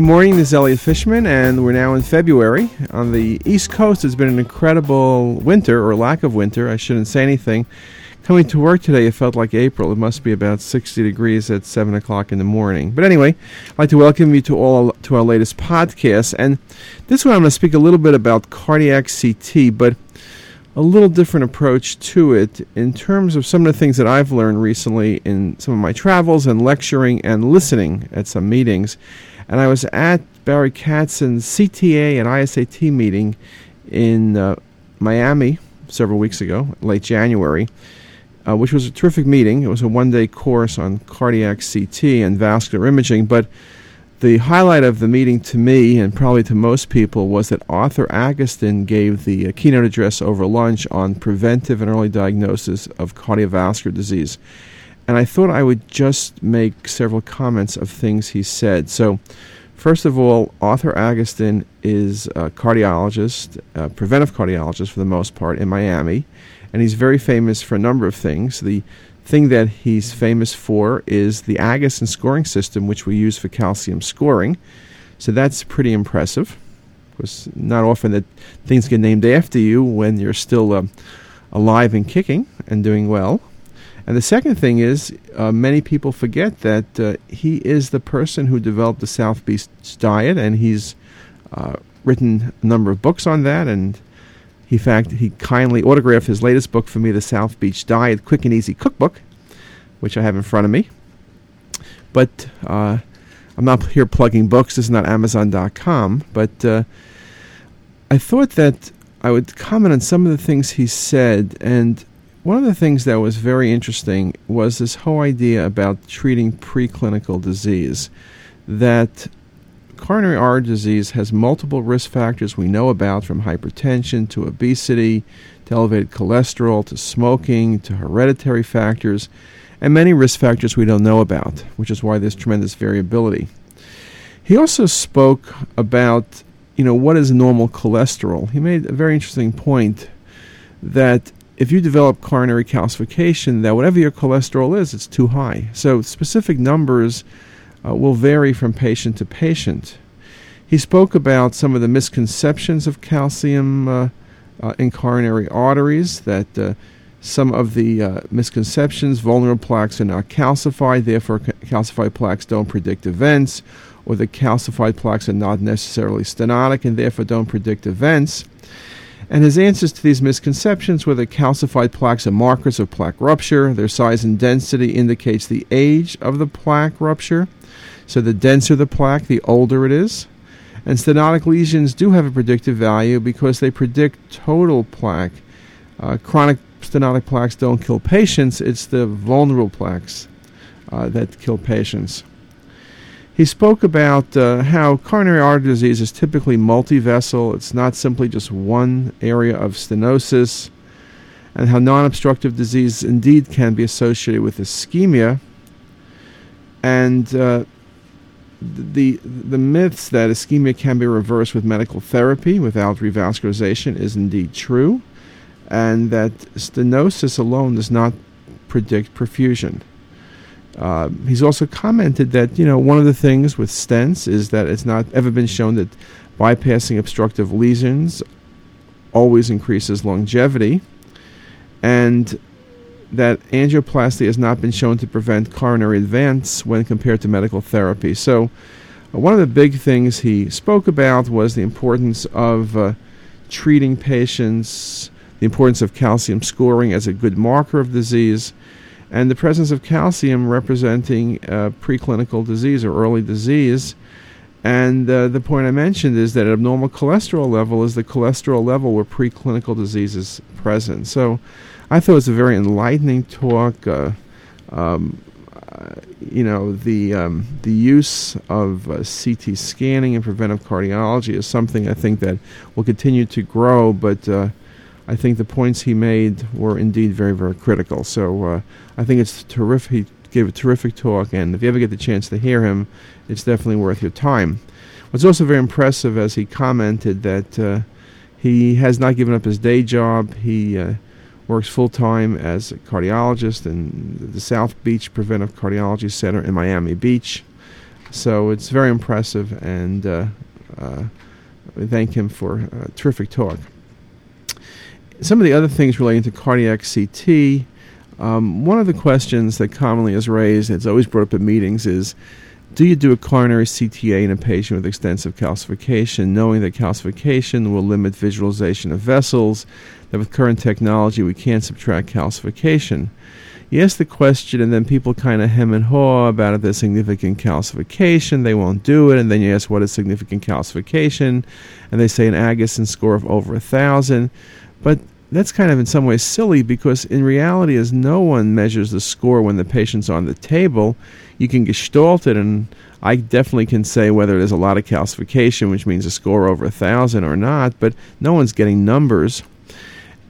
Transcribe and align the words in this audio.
Good 0.00 0.06
morning, 0.06 0.38
this 0.38 0.48
is 0.48 0.54
Elliot 0.54 0.80
Fishman, 0.80 1.26
and 1.26 1.62
we're 1.62 1.72
now 1.72 1.92
in 1.92 2.00
February. 2.00 2.70
On 2.90 3.12
the 3.12 3.38
East 3.44 3.68
Coast, 3.68 4.02
it's 4.02 4.14
been 4.14 4.30
an 4.30 4.38
incredible 4.38 5.34
winter, 5.34 5.86
or 5.86 5.94
lack 5.94 6.22
of 6.22 6.34
winter, 6.34 6.70
I 6.70 6.76
shouldn't 6.76 7.06
say 7.06 7.22
anything. 7.22 7.66
Coming 8.22 8.48
to 8.48 8.58
work 8.58 8.80
today, 8.80 9.08
it 9.08 9.12
felt 9.12 9.36
like 9.36 9.52
April. 9.52 9.92
It 9.92 9.98
must 9.98 10.24
be 10.24 10.32
about 10.32 10.62
60 10.62 11.02
degrees 11.02 11.50
at 11.50 11.66
7 11.66 11.92
o'clock 11.94 12.32
in 12.32 12.38
the 12.38 12.44
morning. 12.44 12.92
But 12.92 13.04
anyway, 13.04 13.36
I'd 13.72 13.78
like 13.78 13.90
to 13.90 13.98
welcome 13.98 14.34
you 14.34 14.40
to 14.40 14.56
all 14.56 14.92
to 14.92 15.16
our 15.16 15.22
latest 15.22 15.58
podcast. 15.58 16.34
And 16.38 16.56
this 17.08 17.26
one, 17.26 17.34
I'm 17.34 17.42
going 17.42 17.48
to 17.48 17.50
speak 17.50 17.74
a 17.74 17.78
little 17.78 17.98
bit 17.98 18.14
about 18.14 18.48
cardiac 18.48 19.06
CT, 19.06 19.76
but 19.76 19.96
a 20.76 20.80
little 20.80 21.10
different 21.10 21.44
approach 21.44 21.98
to 21.98 22.32
it 22.32 22.66
in 22.74 22.94
terms 22.94 23.36
of 23.36 23.44
some 23.44 23.66
of 23.66 23.72
the 23.74 23.78
things 23.78 23.98
that 23.98 24.06
I've 24.06 24.32
learned 24.32 24.62
recently 24.62 25.20
in 25.26 25.58
some 25.58 25.74
of 25.74 25.80
my 25.80 25.92
travels 25.92 26.46
and 26.46 26.62
lecturing 26.62 27.20
and 27.20 27.52
listening 27.52 28.08
at 28.12 28.26
some 28.26 28.48
meetings. 28.48 28.96
And 29.50 29.58
I 29.58 29.66
was 29.66 29.84
at 29.86 30.20
Barry 30.44 30.70
Katzen's 30.70 31.44
CTA 31.44 32.20
and 32.20 32.28
ISET 32.28 32.92
meeting 32.92 33.34
in 33.90 34.36
uh, 34.36 34.54
Miami 35.00 35.58
several 35.88 36.20
weeks 36.20 36.40
ago, 36.40 36.68
late 36.82 37.02
January, 37.02 37.68
uh, 38.46 38.56
which 38.56 38.72
was 38.72 38.86
a 38.86 38.92
terrific 38.92 39.26
meeting. 39.26 39.64
It 39.64 39.66
was 39.66 39.82
a 39.82 39.88
one 39.88 40.12
day 40.12 40.28
course 40.28 40.78
on 40.78 41.00
cardiac 41.00 41.62
CT 41.72 42.04
and 42.04 42.38
vascular 42.38 42.86
imaging. 42.86 43.26
But 43.26 43.48
the 44.20 44.36
highlight 44.36 44.84
of 44.84 45.00
the 45.00 45.08
meeting 45.08 45.40
to 45.40 45.58
me, 45.58 45.98
and 45.98 46.14
probably 46.14 46.44
to 46.44 46.54
most 46.54 46.88
people, 46.88 47.26
was 47.26 47.48
that 47.48 47.64
Arthur 47.68 48.06
Agatston 48.06 48.86
gave 48.86 49.24
the 49.24 49.48
uh, 49.48 49.52
keynote 49.56 49.84
address 49.84 50.22
over 50.22 50.46
lunch 50.46 50.86
on 50.92 51.16
preventive 51.16 51.82
and 51.82 51.90
early 51.90 52.08
diagnosis 52.08 52.86
of 52.98 53.16
cardiovascular 53.16 53.92
disease 53.92 54.38
and 55.10 55.18
I 55.18 55.24
thought 55.24 55.50
I 55.50 55.64
would 55.64 55.88
just 55.88 56.40
make 56.40 56.86
several 56.86 57.20
comments 57.20 57.76
of 57.76 57.90
things 57.90 58.28
he 58.28 58.44
said. 58.44 58.88
So, 58.88 59.18
first 59.74 60.04
of 60.04 60.16
all, 60.16 60.54
Arthur 60.62 60.92
Agatston 60.92 61.64
is 61.82 62.28
a 62.28 62.48
cardiologist, 62.50 63.58
a 63.74 63.88
preventive 63.88 64.32
cardiologist 64.32 64.90
for 64.90 65.00
the 65.00 65.04
most 65.04 65.34
part 65.34 65.58
in 65.58 65.68
Miami, 65.68 66.26
and 66.72 66.80
he's 66.80 66.94
very 66.94 67.18
famous 67.18 67.60
for 67.60 67.74
a 67.74 67.78
number 67.80 68.06
of 68.06 68.14
things. 68.14 68.60
The 68.60 68.84
thing 69.24 69.48
that 69.48 69.68
he's 69.68 70.12
famous 70.12 70.54
for 70.54 71.02
is 71.08 71.42
the 71.42 71.56
Agatston 71.56 72.06
scoring 72.06 72.44
system, 72.44 72.86
which 72.86 73.04
we 73.04 73.16
use 73.16 73.36
for 73.36 73.48
calcium 73.48 74.00
scoring. 74.00 74.58
So 75.18 75.32
that's 75.32 75.64
pretty 75.64 75.92
impressive. 75.92 76.56
It's 77.18 77.48
not 77.56 77.82
often 77.82 78.12
that 78.12 78.26
things 78.64 78.86
get 78.86 79.00
named 79.00 79.24
after 79.24 79.58
you 79.58 79.82
when 79.82 80.20
you're 80.20 80.34
still 80.34 80.72
uh, 80.72 80.84
alive 81.50 81.94
and 81.94 82.06
kicking 82.06 82.46
and 82.68 82.84
doing 82.84 83.08
well. 83.08 83.40
And 84.10 84.16
the 84.16 84.22
second 84.22 84.56
thing 84.56 84.80
is, 84.80 85.16
uh, 85.36 85.52
many 85.52 85.80
people 85.80 86.10
forget 86.10 86.62
that 86.62 86.98
uh, 86.98 87.14
he 87.28 87.58
is 87.58 87.90
the 87.90 88.00
person 88.00 88.48
who 88.48 88.58
developed 88.58 88.98
the 88.98 89.06
South 89.06 89.46
Beach 89.46 89.68
diet, 90.00 90.36
and 90.36 90.56
he's 90.56 90.96
uh, 91.52 91.74
written 92.02 92.52
a 92.60 92.66
number 92.66 92.90
of 92.90 93.00
books 93.00 93.24
on 93.24 93.44
that. 93.44 93.68
And 93.68 94.00
in 94.68 94.80
fact, 94.80 95.12
he 95.12 95.30
kindly 95.38 95.84
autographed 95.84 96.26
his 96.26 96.42
latest 96.42 96.72
book 96.72 96.88
for 96.88 96.98
me, 96.98 97.12
The 97.12 97.20
South 97.20 97.60
Beach 97.60 97.86
Diet 97.86 98.24
Quick 98.24 98.44
and 98.44 98.52
Easy 98.52 98.74
Cookbook, 98.74 99.20
which 100.00 100.16
I 100.16 100.22
have 100.22 100.34
in 100.34 100.42
front 100.42 100.64
of 100.64 100.72
me. 100.72 100.88
But 102.12 102.48
uh, 102.66 102.98
I'm 103.56 103.64
not 103.64 103.92
here 103.92 104.06
plugging 104.06 104.48
books. 104.48 104.74
This 104.74 104.86
is 104.86 104.90
not 104.90 105.06
Amazon.com. 105.06 106.24
But 106.32 106.64
uh, 106.64 106.82
I 108.10 108.18
thought 108.18 108.50
that 108.56 108.90
I 109.22 109.30
would 109.30 109.54
comment 109.54 109.92
on 109.92 110.00
some 110.00 110.26
of 110.26 110.32
the 110.32 110.44
things 110.44 110.70
he 110.70 110.88
said, 110.88 111.56
and 111.60 112.04
one 112.42 112.56
of 112.56 112.64
the 112.64 112.74
things 112.74 113.04
that 113.04 113.20
was 113.20 113.36
very 113.36 113.70
interesting 113.70 114.34
was 114.48 114.78
this 114.78 114.94
whole 114.96 115.20
idea 115.20 115.64
about 115.66 116.08
treating 116.08 116.52
preclinical 116.52 117.40
disease. 117.40 118.08
That 118.66 119.26
coronary 119.98 120.36
artery 120.36 120.66
disease 120.66 121.10
has 121.10 121.32
multiple 121.32 121.82
risk 121.82 122.10
factors 122.10 122.56
we 122.56 122.66
know 122.66 122.88
about, 122.88 123.24
from 123.24 123.42
hypertension 123.42 124.28
to 124.30 124.46
obesity 124.46 125.22
to 125.66 125.74
elevated 125.74 126.10
cholesterol 126.10 126.84
to 126.86 126.96
smoking 126.96 127.78
to 127.80 127.96
hereditary 127.96 128.62
factors, 128.62 129.28
and 129.80 129.92
many 129.92 130.14
risk 130.14 130.40
factors 130.40 130.76
we 130.76 130.86
don't 130.86 131.02
know 131.02 131.20
about, 131.20 131.60
which 131.76 131.90
is 131.90 132.02
why 132.02 132.18
there's 132.18 132.34
tremendous 132.34 132.74
variability. 132.74 133.48
He 134.42 134.56
also 134.56 134.86
spoke 134.86 135.54
about, 135.76 136.42
you 136.76 136.84
know, 136.84 136.94
what 136.94 137.18
is 137.18 137.30
normal 137.30 137.68
cholesterol. 137.68 138.50
He 138.50 138.60
made 138.60 138.86
a 138.86 138.92
very 138.92 139.14
interesting 139.14 139.52
point 139.52 140.08
that 140.82 141.30
if 141.60 141.70
you 141.70 141.82
develop 141.82 142.22
coronary 142.22 142.64
calcification, 142.64 143.60
that 143.62 143.76
whatever 143.76 143.98
your 143.98 144.10
cholesterol 144.10 144.76
is, 144.76 144.94
it's 144.94 145.06
too 145.06 145.26
high. 145.26 145.68
So 145.74 146.00
specific 146.00 146.58
numbers 146.58 147.22
uh, 147.84 147.94
will 147.94 148.14
vary 148.14 148.54
from 148.54 148.72
patient 148.72 149.18
to 149.18 149.26
patient. 149.26 149.98
He 150.66 150.78
spoke 150.78 151.14
about 151.14 151.54
some 151.54 151.74
of 151.74 151.82
the 151.82 151.88
misconceptions 151.88 152.86
of 152.86 153.02
calcium 153.02 153.88
uh, 153.88 154.08
uh, 154.62 154.72
in 154.78 154.90
coronary 154.90 155.48
arteries, 155.48 156.20
that 156.20 156.58
uh, 156.58 156.74
some 157.20 157.52
of 157.52 157.74
the 157.74 158.02
uh, 158.02 158.20
misconceptions, 158.30 159.20
vulnerable 159.20 159.62
plaques 159.62 160.00
are 160.00 160.06
not 160.06 160.28
calcified, 160.28 161.04
therefore 161.04 161.40
calcified 161.40 162.14
plaques 162.14 162.46
don't 162.46 162.68
predict 162.68 163.04
events, 163.04 163.62
or 164.06 164.16
the 164.16 164.26
calcified 164.26 164.96
plaques 164.96 165.28
are 165.28 165.34
not 165.34 165.60
necessarily 165.60 166.24
stenotic 166.24 166.86
and 166.86 166.96
therefore 166.96 167.26
don't 167.26 167.46
predict 167.46 167.86
events. 167.86 168.46
And 169.32 169.44
his 169.44 169.56
answers 169.56 169.92
to 169.92 170.02
these 170.02 170.20
misconceptions 170.20 171.06
were 171.06 171.14
that 171.14 171.30
calcified 171.30 171.92
plaques 171.92 172.26
are 172.26 172.32
markers 172.32 172.80
of 172.80 172.90
plaque 172.90 173.14
rupture. 173.20 173.72
Their 173.72 173.86
size 173.86 174.24
and 174.24 174.36
density 174.36 174.90
indicates 174.90 175.46
the 175.46 175.64
age 175.70 176.18
of 176.20 176.38
the 176.38 176.48
plaque 176.48 177.00
rupture. 177.00 177.46
So 178.08 178.20
the 178.20 178.34
denser 178.34 178.74
the 178.74 178.88
plaque, 178.88 179.28
the 179.28 179.40
older 179.42 179.86
it 179.86 179.92
is. 179.92 180.26
And 180.84 180.98
stenotic 180.98 181.46
lesions 181.46 181.94
do 181.94 182.10
have 182.10 182.26
a 182.26 182.30
predictive 182.30 182.76
value 182.76 183.20
because 183.20 183.60
they 183.60 183.70
predict 183.70 184.32
total 184.32 184.82
plaque. 184.82 185.32
Uh, 186.00 186.16
chronic 186.16 186.58
stenotic 186.80 187.24
plaques 187.24 187.54
don't 187.54 187.78
kill 187.78 188.00
patients, 188.00 188.60
it's 188.60 188.86
the 188.86 189.06
vulnerable 189.06 189.70
plaques 189.70 190.26
uh, 190.90 191.08
that 191.10 191.38
kill 191.38 191.58
patients. 191.58 192.24
He 193.40 193.46
spoke 193.46 193.82
about 193.82 194.36
uh, 194.36 194.62
how 194.64 194.98
coronary 194.98 195.40
artery 195.40 195.68
disease 195.68 196.02
is 196.02 196.12
typically 196.12 196.58
multi-vessel. 196.58 197.54
It's 197.54 197.72
not 197.72 197.94
simply 197.94 198.28
just 198.28 198.52
one 198.52 199.14
area 199.22 199.56
of 199.56 199.76
stenosis, 199.76 200.68
and 201.54 201.70
how 201.70 201.78
non-obstructive 201.78 202.54
disease 202.54 203.02
indeed 203.02 203.50
can 203.50 203.72
be 203.72 203.82
associated 203.82 204.42
with 204.42 204.58
ischemia. 204.58 205.40
And 206.82 207.34
uh, 207.34 207.64
the 208.60 209.12
the 209.24 209.56
myths 209.56 210.10
that 210.10 210.28
ischemia 210.28 210.76
can 210.76 210.98
be 210.98 211.06
reversed 211.06 211.54
with 211.54 211.64
medical 211.64 212.00
therapy 212.00 212.58
without 212.58 212.98
revascularization 212.98 213.96
is 213.96 214.16
indeed 214.16 214.52
true, 214.52 215.00
and 215.68 216.10
that 216.10 216.32
stenosis 216.56 217.38
alone 217.38 217.76
does 217.76 217.90
not 217.90 218.12
predict 218.68 219.14
perfusion. 219.14 219.80
Uh, 220.80 221.10
he's 221.28 221.42
also 221.42 221.66
commented 221.66 222.32
that 222.32 222.58
you 222.58 222.64
know 222.64 222.78
one 222.78 222.96
of 222.96 223.04
the 223.04 223.14
things 223.14 223.58
with 223.58 223.68
stents 223.68 224.26
is 224.26 224.48
that 224.48 224.66
it's 224.66 224.86
not 224.86 225.04
ever 225.12 225.30
been 225.30 225.46
shown 225.46 225.74
that 225.74 225.88
bypassing 226.38 226.98
obstructive 226.98 227.52
lesions 227.52 228.22
always 229.12 229.50
increases 229.50 230.06
longevity, 230.06 230.80
and 231.82 232.40
that 233.12 233.40
angioplasty 233.50 234.24
has 234.24 234.38
not 234.38 234.62
been 234.62 234.70
shown 234.70 234.96
to 234.96 235.06
prevent 235.06 235.52
coronary 235.52 235.98
advance 235.98 236.64
when 236.64 236.82
compared 236.84 237.20
to 237.20 237.28
medical 237.28 237.60
therapy. 237.60 238.14
So, 238.14 238.44
uh, 239.14 239.18
one 239.18 239.34
of 239.34 239.38
the 239.38 239.46
big 239.46 239.78
things 239.78 240.20
he 240.20 240.48
spoke 240.48 240.88
about 240.88 241.28
was 241.28 241.54
the 241.54 241.62
importance 241.62 242.24
of 242.26 242.74
uh, 242.74 242.94
treating 243.50 243.98
patients, 243.98 245.10
the 245.40 245.44
importance 245.44 245.82
of 245.82 245.92
calcium 245.92 246.42
scoring 246.42 246.94
as 246.94 247.06
a 247.06 247.12
good 247.12 247.36
marker 247.36 247.80
of 247.80 247.92
disease 247.92 248.54
and 249.10 249.30
the 249.30 249.34
presence 249.34 249.70
of 249.70 249.82
calcium 249.82 250.48
representing 250.48 251.38
uh, 251.44 251.70
preclinical 251.80 252.46
disease 252.46 252.84
or 252.84 252.94
early 252.94 253.22
disease. 253.22 253.94
And 254.62 255.08
uh, 255.08 255.28
the 255.28 255.40
point 255.40 255.66
I 255.66 255.70
mentioned 255.70 256.18
is 256.18 256.34
that 256.34 256.46
abnormal 256.46 256.90
cholesterol 256.90 257.50
level 257.50 257.82
is 257.82 257.94
the 257.94 258.04
cholesterol 258.04 258.64
level 258.64 258.92
where 258.92 259.04
preclinical 259.04 259.74
disease 259.74 260.14
is 260.14 260.40
present. 260.56 261.06
So 261.06 261.40
I 261.90 261.98
thought 261.98 262.12
it 262.12 262.16
was 262.16 262.28
a 262.28 262.34
very 262.34 262.56
enlightening 262.56 263.24
talk. 263.24 263.86
Uh, 263.86 264.12
um, 264.70 265.20
uh, 265.72 265.94
you 266.20 266.44
know, 266.44 266.72
the 266.72 267.14
um, 267.14 267.46
the 267.62 267.72
use 267.72 268.36
of 268.48 268.90
uh, 268.90 268.96
CT 268.96 269.56
scanning 269.56 270.12
in 270.12 270.22
preventive 270.22 270.62
cardiology 270.62 271.34
is 271.34 271.46
something 271.46 271.88
I 271.88 271.94
think 271.94 272.20
that 272.20 272.38
will 272.74 272.84
continue 272.84 273.24
to 273.26 273.42
grow, 273.42 273.92
but 273.92 274.28
uh, 274.28 274.50
I 275.10 275.16
think 275.16 275.38
the 275.38 275.44
points 275.44 275.82
he 275.82 275.92
made 275.92 276.46
were 276.54 276.78
indeed 276.78 277.14
very, 277.14 277.34
very 277.34 277.56
critical. 277.56 278.04
So 278.04 278.44
uh, 278.44 278.60
I 278.96 279.04
think 279.04 279.20
it's 279.20 279.42
terrific. 279.42 279.90
He 279.90 280.06
gave 280.30 280.46
a 280.46 280.52
terrific 280.52 280.94
talk, 280.94 281.32
and 281.32 281.52
if 281.52 281.62
you 281.62 281.68
ever 281.68 281.80
get 281.80 281.90
the 281.90 281.96
chance 281.96 282.28
to 282.28 282.38
hear 282.38 282.64
him, 282.64 282.86
it's 283.28 283.42
definitely 283.42 283.74
worth 283.74 284.02
your 284.02 284.12
time. 284.12 284.60
What's 285.10 285.24
also 285.24 285.44
very 285.44 285.58
impressive, 285.58 286.16
as 286.16 286.36
he 286.36 286.46
commented, 286.46 287.24
that 287.24 287.58
uh, 287.58 287.80
he 288.38 288.76
has 288.76 289.00
not 289.00 289.16
given 289.16 289.34
up 289.34 289.44
his 289.44 289.58
day 289.58 289.82
job. 289.82 290.32
He 290.34 290.78
uh, 290.78 290.94
works 291.48 291.66
full 291.66 291.88
time 291.88 292.36
as 292.36 292.70
a 292.70 292.76
cardiologist 292.76 293.66
in 293.66 294.30
the 294.32 294.40
South 294.40 294.80
Beach 294.84 295.12
Preventive 295.12 295.56
Cardiology 295.56 296.12
Center 296.12 296.40
in 296.40 296.54
Miami 296.54 296.94
Beach. 296.94 297.42
So 298.12 298.50
it's 298.50 298.68
very 298.68 298.90
impressive, 298.90 299.60
and 299.60 300.06
uh, 300.06 300.26
uh, 300.78 301.02
we 301.74 301.88
thank 301.88 302.16
him 302.16 302.28
for 302.28 302.68
a 302.70 302.92
terrific 302.92 303.30
talk. 303.30 303.58
Some 305.22 305.38
of 305.38 305.44
the 305.44 305.52
other 305.52 305.68
things 305.68 306.00
relating 306.00 306.22
to 306.22 306.30
cardiac 306.30 306.82
CT, 306.82 307.66
um, 308.18 308.64
one 308.64 308.78
of 308.78 308.86
the 308.86 308.94
questions 308.94 309.58
that 309.58 309.68
commonly 309.68 310.14
is 310.14 310.30
raised, 310.30 310.70
it's 310.70 310.86
always 310.86 311.06
brought 311.06 311.24
up 311.24 311.34
at 311.34 311.42
meetings, 311.42 311.84
is 311.86 312.14
do 312.74 312.86
you 312.86 312.96
do 312.96 313.12
a 313.12 313.18
coronary 313.18 313.66
CTA 313.66 314.24
in 314.24 314.30
a 314.30 314.36
patient 314.36 314.78
with 314.78 314.86
extensive 314.86 315.36
calcification, 315.36 316.28
knowing 316.28 316.62
that 316.62 316.72
calcification 316.72 317.70
will 317.70 317.82
limit 317.82 318.16
visualization 318.16 318.92
of 318.92 319.00
vessels, 319.00 319.66
that 320.10 320.18
with 320.18 320.30
current 320.30 320.58
technology 320.58 321.22
we 321.22 321.34
can't 321.34 321.64
subtract 321.64 322.08
calcification? 322.08 323.08
You 323.68 323.82
ask 323.82 323.98
the 323.98 324.06
question, 324.06 324.62
and 324.62 324.72
then 324.72 324.86
people 324.86 325.12
kind 325.12 325.42
of 325.42 325.50
hem 325.50 325.74
and 325.74 325.84
haw 325.84 326.28
about 326.28 326.54
if 326.54 326.62
there's 326.62 326.78
significant 326.78 327.38
calcification. 327.38 328.42
They 328.42 328.54
won't 328.54 328.82
do 328.82 329.10
it, 329.10 329.18
and 329.18 329.30
then 329.30 329.42
you 329.42 329.54
ask 329.54 329.68
what 329.68 329.82
is 329.82 329.92
significant 329.92 330.44
calcification, 330.44 331.44
and 331.92 332.00
they 332.00 332.08
say 332.08 332.26
an 332.26 332.34
Agatston 332.34 332.86
score 332.86 333.14
of 333.14 333.24
over 333.26 333.54
a 333.54 333.60
thousand. 333.60 334.30
But 334.82 334.98
that's 335.32 335.52
kind 335.52 335.70
of 335.70 335.78
in 335.78 335.86
some 335.86 336.06
ways 336.06 336.22
silly 336.22 336.62
because 336.62 337.04
in 337.04 337.22
reality, 337.22 337.76
as 337.76 337.92
no 337.92 338.20
one 338.20 338.54
measures 338.54 338.90
the 338.90 339.00
score 339.00 339.42
when 339.42 339.56
the 339.56 339.64
patient's 339.64 340.10
on 340.10 340.26
the 340.26 340.34
table, 340.34 340.96
you 341.38 341.48
can 341.48 341.64
gestalt 341.64 342.26
it, 342.26 342.36
and 342.36 342.66
I 343.02 343.16
definitely 343.16 343.66
can 343.66 343.84
say 343.84 344.10
whether 344.10 344.38
there's 344.38 344.50
a 344.50 344.56
lot 344.56 344.76
of 344.76 344.84
calcification, 344.84 345.70
which 345.70 345.86
means 345.86 346.04
a 346.04 346.10
score 346.10 346.48
over 346.48 346.64
a 346.64 346.70
thousand 346.70 347.24
or 347.24 347.36
not, 347.36 347.78
but 347.78 347.94
no 348.20 348.32
one's 348.32 348.52
getting 348.52 348.84
numbers. 348.84 349.42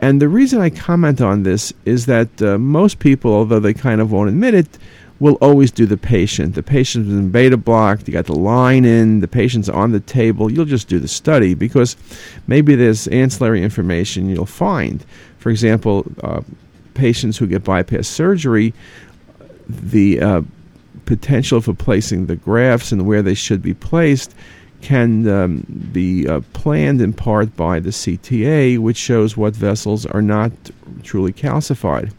And 0.01 0.21
the 0.21 0.29
reason 0.29 0.61
I 0.61 0.71
comment 0.71 1.21
on 1.21 1.43
this 1.43 1.73
is 1.85 2.07
that 2.07 2.41
uh, 2.41 2.59
most 2.59 3.01
people, 3.01 3.33
although 3.35 3.61
they 3.61 3.75
kind 3.75 4.01
of 4.01 4.13
won't 4.13 4.31
admit 4.31 4.55
it, 4.55 4.79
will 5.21 5.35
always 5.35 5.71
do 5.71 5.87
the 5.87 5.99
patient. 5.99 6.55
The 6.55 6.63
patient's 6.63 7.11
in 7.11 7.31
beta 7.31 7.59
block, 7.59 8.07
you 8.07 8.13
got 8.13 8.25
the 8.25 8.35
line 8.35 8.87
in, 8.87 9.21
the 9.21 9.29
patient's 9.29 9.69
on 9.69 9.93
the 9.93 10.01
table. 10.01 10.51
You'll 10.51 10.65
just 10.65 10.89
do 10.89 10.99
the 10.99 11.09
study 11.09 11.55
because 11.55 11.97
maybe 12.47 12.75
there's 12.75 13.07
ancillary 13.09 13.63
information 13.63 14.31
you'll 14.31 14.47
find. 14.47 15.05
For 15.39 15.51
example, 15.51 16.07
uh, 16.23 16.41
patients 16.95 17.37
who 17.37 17.47
get 17.47 17.63
bypass 17.63 18.09
surgery, 18.09 18.73
the 19.69 20.21
uh, 20.21 20.43
potential 21.05 21.61
for 21.61 21.75
placing 21.75 22.27
the 22.27 22.37
grafts 22.37 22.91
and 22.91 23.07
where 23.07 23.23
they 23.23 23.35
should 23.35 23.63
be 23.63 23.75
placed 23.75 24.35
can 24.81 25.29
um, 25.29 25.67
be 25.93 26.27
uh, 26.27 26.41
planned 26.55 27.03
in 27.03 27.13
part 27.13 27.55
by 27.57 27.79
the 27.79 27.91
CTA, 27.91 28.79
which 28.79 28.97
shows 28.97 29.37
what 29.37 29.55
vessels 29.55 30.07
are 30.07 30.23
not 30.23 30.51
truly 31.03 31.33
calcified. 31.33 32.11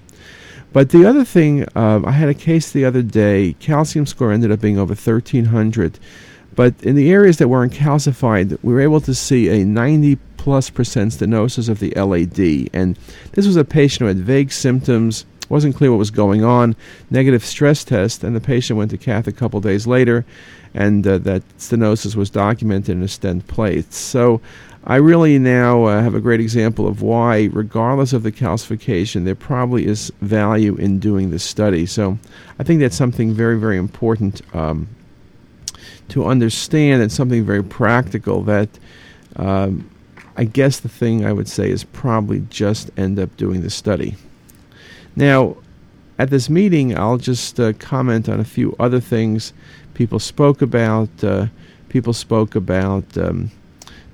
But 0.74 0.90
the 0.90 1.06
other 1.06 1.26
thing, 1.26 1.68
uh, 1.76 2.02
I 2.06 2.12
had 2.12 2.30
a 2.30 2.34
case 2.34 2.72
the 2.72 2.86
other 2.86 3.02
day, 3.02 3.56
calcium 3.60 4.06
score 4.06 4.32
ended 4.32 4.52
up 4.52 4.62
being 4.62 4.78
over 4.78 4.94
1300. 4.94 6.00
But 6.56 6.76
in 6.82 6.96
the 6.96 7.12
areas 7.12 7.38
that 7.38 7.48
weren't 7.48 7.74
calcified, 7.74 8.58
we 8.64 8.74
were 8.74 8.82
able 8.82 9.02
to 9.02 9.14
see 9.14 9.50
a 9.50 9.66
90 9.66 10.18
plus 10.38 10.70
percent 10.70 11.12
stenosis 11.12 11.70
of 11.70 11.80
the 11.80 11.92
LAD. 11.92 12.70
And 12.74 12.98
this 13.34 13.46
was 13.46 13.58
a 13.58 13.66
patient 13.66 14.02
who 14.02 14.08
had 14.08 14.18
vague 14.18 14.52
symptoms, 14.52 15.26
wasn't 15.50 15.76
clear 15.76 15.92
what 15.92 15.98
was 15.98 16.12
going 16.12 16.44
on, 16.44 16.76
negative 17.10 17.44
stress 17.44 17.84
test, 17.84 18.24
and 18.24 18.36
the 18.36 18.42
patient 18.42 18.78
went 18.78 18.92
to 18.92 18.98
cath 18.98 19.28
a 19.28 19.32
couple 19.32 19.60
days 19.60 19.86
later 19.88 20.26
and 20.74 21.06
uh, 21.06 21.18
that 21.20 21.44
stenosis 21.58 22.16
was 22.16 22.30
documented 22.30 22.96
in 22.96 23.04
a 23.04 23.08
stent 23.08 23.48
plate. 23.48 23.92
So 23.94 24.42
I 24.84 24.96
really 24.96 25.38
now 25.38 25.86
uh, 25.86 26.02
have 26.02 26.16
a 26.16 26.20
great 26.20 26.40
example 26.40 26.88
of 26.88 27.04
why, 27.04 27.50
regardless 27.54 28.14
of 28.14 28.24
the 28.24 28.32
calcification, 28.32 29.26
there 29.26 29.36
probably 29.36 29.86
is 29.86 30.12
value 30.22 30.76
in 30.76 30.98
doing 30.98 31.30
this 31.30 31.44
study. 31.44 31.86
So 31.86 32.18
I 32.58 32.64
think 32.64 32.80
that's 32.80 32.96
something 32.96 33.32
very, 33.32 33.60
very 33.60 33.78
important 33.78 34.42
um, 34.56 34.88
to 36.10 36.26
understand 36.26 37.04
and 37.04 37.12
something 37.12 37.46
very 37.46 37.64
practical 37.64 38.42
that 38.44 38.70
um, 39.36 39.88
I 40.36 40.46
guess 40.46 40.80
the 40.80 40.90
thing 40.90 41.26
I 41.26 41.32
would 41.32 41.48
say 41.48 41.70
is 41.70 41.84
probably 41.84 42.40
just 42.50 42.90
end 42.98 43.20
up 43.20 43.38
doing 43.38 43.62
the 43.62 43.70
study. 43.70 44.16
Now, 45.16 45.58
at 46.18 46.32
this 46.32 46.50
meeting, 46.50 46.98
I'll 46.98 47.18
just 47.18 47.60
uh, 47.60 47.74
comment 47.74 48.28
on 48.28 48.40
a 48.40 48.46
few 48.46 48.76
other 48.80 49.00
things 49.00 49.54
people 49.94 50.18
spoke 50.20 50.62
about. 50.62 51.10
Uh, 51.24 51.48
people 51.90 52.14
spoke 52.14 52.56
about 52.56 53.06
um, 53.18 53.52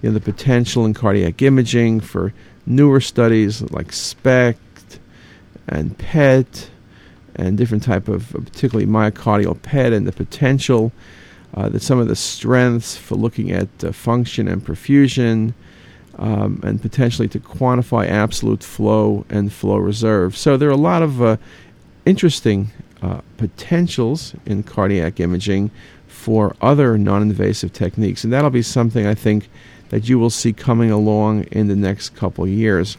you 0.01 0.09
know, 0.09 0.13
the 0.13 0.19
potential 0.19 0.85
in 0.85 0.93
cardiac 0.93 1.41
imaging 1.41 1.99
for 1.99 2.33
newer 2.65 2.99
studies 2.99 3.61
like 3.71 3.91
SPECT 3.91 4.99
and 5.67 5.97
PET 5.97 6.69
and 7.35 7.57
different 7.57 7.83
type 7.83 8.07
of 8.07 8.29
particularly 8.31 8.85
myocardial 8.85 9.61
PET 9.61 9.93
and 9.93 10.07
the 10.07 10.11
potential 10.11 10.91
uh, 11.53 11.69
that 11.69 11.81
some 11.81 11.99
of 11.99 12.07
the 12.07 12.15
strengths 12.15 12.97
for 12.97 13.15
looking 13.15 13.51
at 13.51 13.69
uh, 13.83 13.91
function 13.91 14.47
and 14.47 14.65
perfusion 14.65 15.53
um, 16.17 16.59
and 16.63 16.81
potentially 16.81 17.27
to 17.27 17.39
quantify 17.39 18.07
absolute 18.07 18.63
flow 18.63 19.25
and 19.29 19.53
flow 19.53 19.77
reserve. 19.77 20.35
So 20.35 20.57
there 20.57 20.67
are 20.69 20.71
a 20.71 20.75
lot 20.75 21.03
of 21.03 21.21
uh, 21.21 21.37
interesting 22.05 22.71
uh, 23.01 23.21
potentials 23.37 24.33
in 24.45 24.63
cardiac 24.63 25.19
imaging 25.19 25.71
for 26.07 26.55
other 26.61 26.97
non 26.97 27.21
invasive 27.21 27.71
techniques. 27.71 28.23
And 28.23 28.33
that'll 28.33 28.49
be 28.49 28.63
something 28.63 29.05
I 29.05 29.13
think 29.13 29.49
that 29.89 30.09
you 30.09 30.19
will 30.19 30.29
see 30.29 30.53
coming 30.53 30.91
along 30.91 31.43
in 31.45 31.67
the 31.67 31.75
next 31.75 32.15
couple 32.15 32.47
years. 32.47 32.97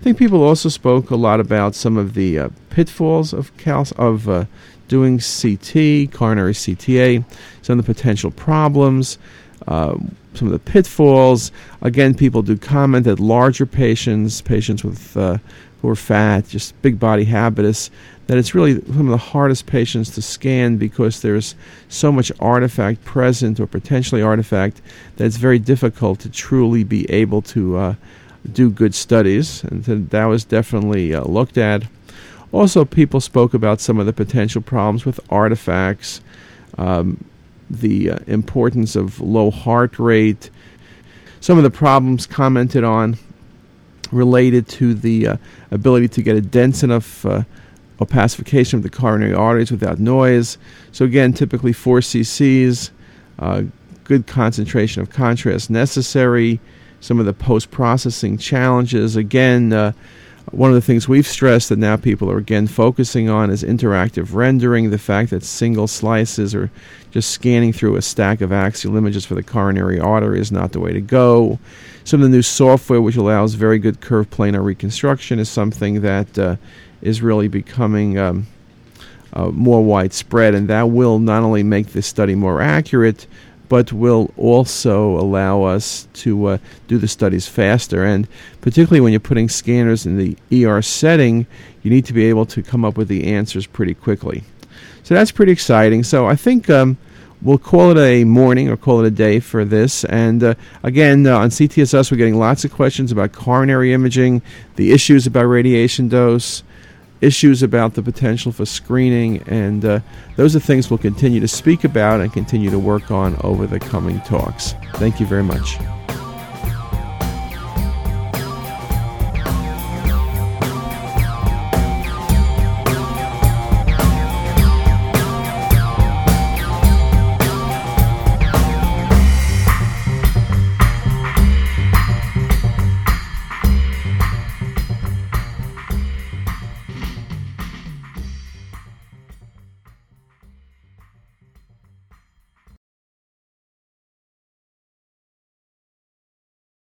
I 0.00 0.02
think 0.02 0.18
people 0.18 0.42
also 0.42 0.68
spoke 0.68 1.10
a 1.10 1.16
lot 1.16 1.40
about 1.40 1.74
some 1.74 1.96
of 1.96 2.14
the 2.14 2.38
uh, 2.38 2.48
pitfalls 2.70 3.32
of 3.32 3.54
cal- 3.58 3.86
of 3.96 4.28
uh, 4.28 4.46
doing 4.88 5.18
CT, 5.18 6.12
coronary 6.12 6.54
CTA, 6.54 7.24
some 7.62 7.78
of 7.78 7.86
the 7.86 7.94
potential 7.94 8.30
problems, 8.30 9.18
uh, 9.68 9.96
some 10.34 10.48
of 10.48 10.52
the 10.52 10.58
pitfalls. 10.58 11.52
Again, 11.82 12.14
people 12.14 12.42
do 12.42 12.56
comment 12.56 13.04
that 13.04 13.20
larger 13.20 13.66
patients, 13.66 14.40
patients 14.40 14.84
with 14.84 15.16
uh, 15.16 15.38
who 15.80 15.88
are 15.88 15.96
fat, 15.96 16.46
just 16.46 16.80
big 16.82 16.98
body 16.98 17.24
habitus, 17.24 17.90
that 18.26 18.38
it's 18.38 18.54
really 18.54 18.80
some 18.82 19.06
of 19.06 19.10
the 19.10 19.16
hardest 19.16 19.66
patients 19.66 20.10
to 20.10 20.22
scan 20.22 20.76
because 20.76 21.22
there's 21.22 21.54
so 21.88 22.12
much 22.12 22.30
artifact 22.38 23.04
present 23.04 23.58
or 23.58 23.66
potentially 23.66 24.22
artifact 24.22 24.80
that 25.16 25.24
it's 25.24 25.36
very 25.36 25.58
difficult 25.58 26.20
to 26.20 26.30
truly 26.30 26.84
be 26.84 27.10
able 27.10 27.42
to 27.42 27.76
uh, 27.76 27.94
do 28.52 28.70
good 28.70 28.94
studies. 28.94 29.64
And 29.64 29.84
that 30.10 30.26
was 30.26 30.44
definitely 30.44 31.14
uh, 31.14 31.24
looked 31.24 31.58
at. 31.58 31.84
Also, 32.52 32.84
people 32.84 33.20
spoke 33.20 33.54
about 33.54 33.80
some 33.80 33.98
of 33.98 34.06
the 34.06 34.12
potential 34.12 34.60
problems 34.60 35.04
with 35.04 35.20
artifacts, 35.30 36.20
um, 36.78 37.24
the 37.70 38.10
uh, 38.10 38.18
importance 38.26 38.96
of 38.96 39.20
low 39.20 39.50
heart 39.50 39.98
rate, 39.98 40.50
some 41.40 41.56
of 41.56 41.64
the 41.64 41.70
problems 41.70 42.26
commented 42.26 42.84
on 42.84 43.16
related 44.10 44.68
to 44.68 44.92
the 44.92 45.28
uh, 45.28 45.36
ability 45.70 46.08
to 46.08 46.22
get 46.22 46.36
a 46.36 46.40
dense 46.40 46.82
enough 46.82 47.24
uh, 47.24 47.42
opacification 48.00 48.74
of 48.74 48.82
the 48.82 48.90
coronary 48.90 49.32
arteries 49.32 49.70
without 49.70 49.98
noise. 49.98 50.58
So, 50.92 51.04
again, 51.04 51.32
typically 51.32 51.72
4 51.72 52.00
cc's, 52.00 52.90
uh, 53.38 53.62
good 54.04 54.26
concentration 54.26 55.02
of 55.02 55.10
contrast 55.10 55.70
necessary. 55.70 56.60
Some 57.00 57.20
of 57.20 57.26
the 57.26 57.32
post 57.32 57.70
processing 57.70 58.36
challenges, 58.36 59.16
again, 59.16 59.72
uh, 59.72 59.92
one 60.50 60.70
of 60.70 60.74
the 60.74 60.80
things 60.80 61.08
we've 61.08 61.26
stressed 61.26 61.68
that 61.68 61.78
now 61.78 61.96
people 61.96 62.30
are 62.30 62.38
again 62.38 62.66
focusing 62.66 63.28
on 63.28 63.50
is 63.50 63.62
interactive 63.62 64.34
rendering, 64.34 64.90
the 64.90 64.98
fact 64.98 65.30
that 65.30 65.44
single 65.44 65.86
slices 65.86 66.54
or 66.54 66.70
just 67.10 67.30
scanning 67.30 67.72
through 67.72 67.96
a 67.96 68.02
stack 68.02 68.40
of 68.40 68.52
axial 68.52 68.96
images 68.96 69.24
for 69.24 69.34
the 69.34 69.42
coronary 69.42 70.00
artery 70.00 70.40
is 70.40 70.50
not 70.50 70.72
the 70.72 70.80
way 70.80 70.92
to 70.92 71.00
go. 71.00 71.58
Some 72.04 72.20
of 72.20 72.30
the 72.30 72.36
new 72.36 72.42
software, 72.42 73.00
which 73.00 73.16
allows 73.16 73.54
very 73.54 73.78
good 73.78 74.00
curved 74.00 74.30
planar 74.30 74.64
reconstruction, 74.64 75.38
is 75.38 75.48
something 75.48 76.00
that 76.00 76.38
uh, 76.38 76.56
is 77.02 77.22
really 77.22 77.48
becoming 77.48 78.18
um, 78.18 78.46
uh, 79.32 79.48
more 79.48 79.82
widespread, 79.84 80.54
and 80.54 80.68
that 80.68 80.90
will 80.90 81.18
not 81.18 81.42
only 81.42 81.62
make 81.62 81.88
this 81.88 82.06
study 82.06 82.34
more 82.34 82.60
accurate, 82.60 83.26
but 83.70 83.92
will 83.92 84.32
also 84.36 85.16
allow 85.16 85.62
us 85.62 86.08
to 86.12 86.46
uh, 86.46 86.58
do 86.88 86.98
the 86.98 87.06
studies 87.06 87.46
faster. 87.46 88.04
And 88.04 88.26
particularly 88.60 89.00
when 89.00 89.12
you're 89.12 89.20
putting 89.20 89.48
scanners 89.48 90.06
in 90.06 90.18
the 90.18 90.66
ER 90.66 90.82
setting, 90.82 91.46
you 91.82 91.90
need 91.90 92.04
to 92.06 92.12
be 92.12 92.24
able 92.24 92.44
to 92.46 92.64
come 92.64 92.84
up 92.84 92.96
with 92.96 93.06
the 93.06 93.32
answers 93.32 93.68
pretty 93.68 93.94
quickly. 93.94 94.42
So 95.04 95.14
that's 95.14 95.30
pretty 95.30 95.52
exciting. 95.52 96.02
So 96.02 96.26
I 96.26 96.34
think 96.34 96.68
um, 96.68 96.98
we'll 97.42 97.58
call 97.58 97.96
it 97.96 97.98
a 97.98 98.24
morning 98.24 98.68
or 98.68 98.76
call 98.76 99.04
it 99.04 99.06
a 99.06 99.10
day 99.12 99.38
for 99.38 99.64
this. 99.64 100.04
And 100.04 100.42
uh, 100.42 100.54
again, 100.82 101.24
uh, 101.24 101.38
on 101.38 101.50
CTisus, 101.50 102.10
we're 102.10 102.18
getting 102.18 102.40
lots 102.40 102.64
of 102.64 102.72
questions 102.72 103.12
about 103.12 103.32
coronary 103.32 103.92
imaging, 103.92 104.42
the 104.74 104.90
issues 104.90 105.28
about 105.28 105.44
radiation 105.44 106.08
dose 106.08 106.64
issues 107.20 107.62
about 107.62 107.94
the 107.94 108.02
potential 108.02 108.52
for 108.52 108.64
screening, 108.64 109.42
and 109.42 109.84
uh, 109.84 110.00
those 110.36 110.56
are 110.56 110.60
things 110.60 110.90
we'll 110.90 110.98
continue 110.98 111.40
to 111.40 111.48
speak 111.48 111.84
about 111.84 112.20
and 112.20 112.32
continue 112.32 112.70
to 112.70 112.78
work 112.78 113.10
on 113.10 113.36
over 113.42 113.66
the 113.66 113.78
coming 113.78 114.20
talks. 114.22 114.74
Thank 114.94 115.20
you 115.20 115.26
very 115.26 115.44
much. 115.44 115.76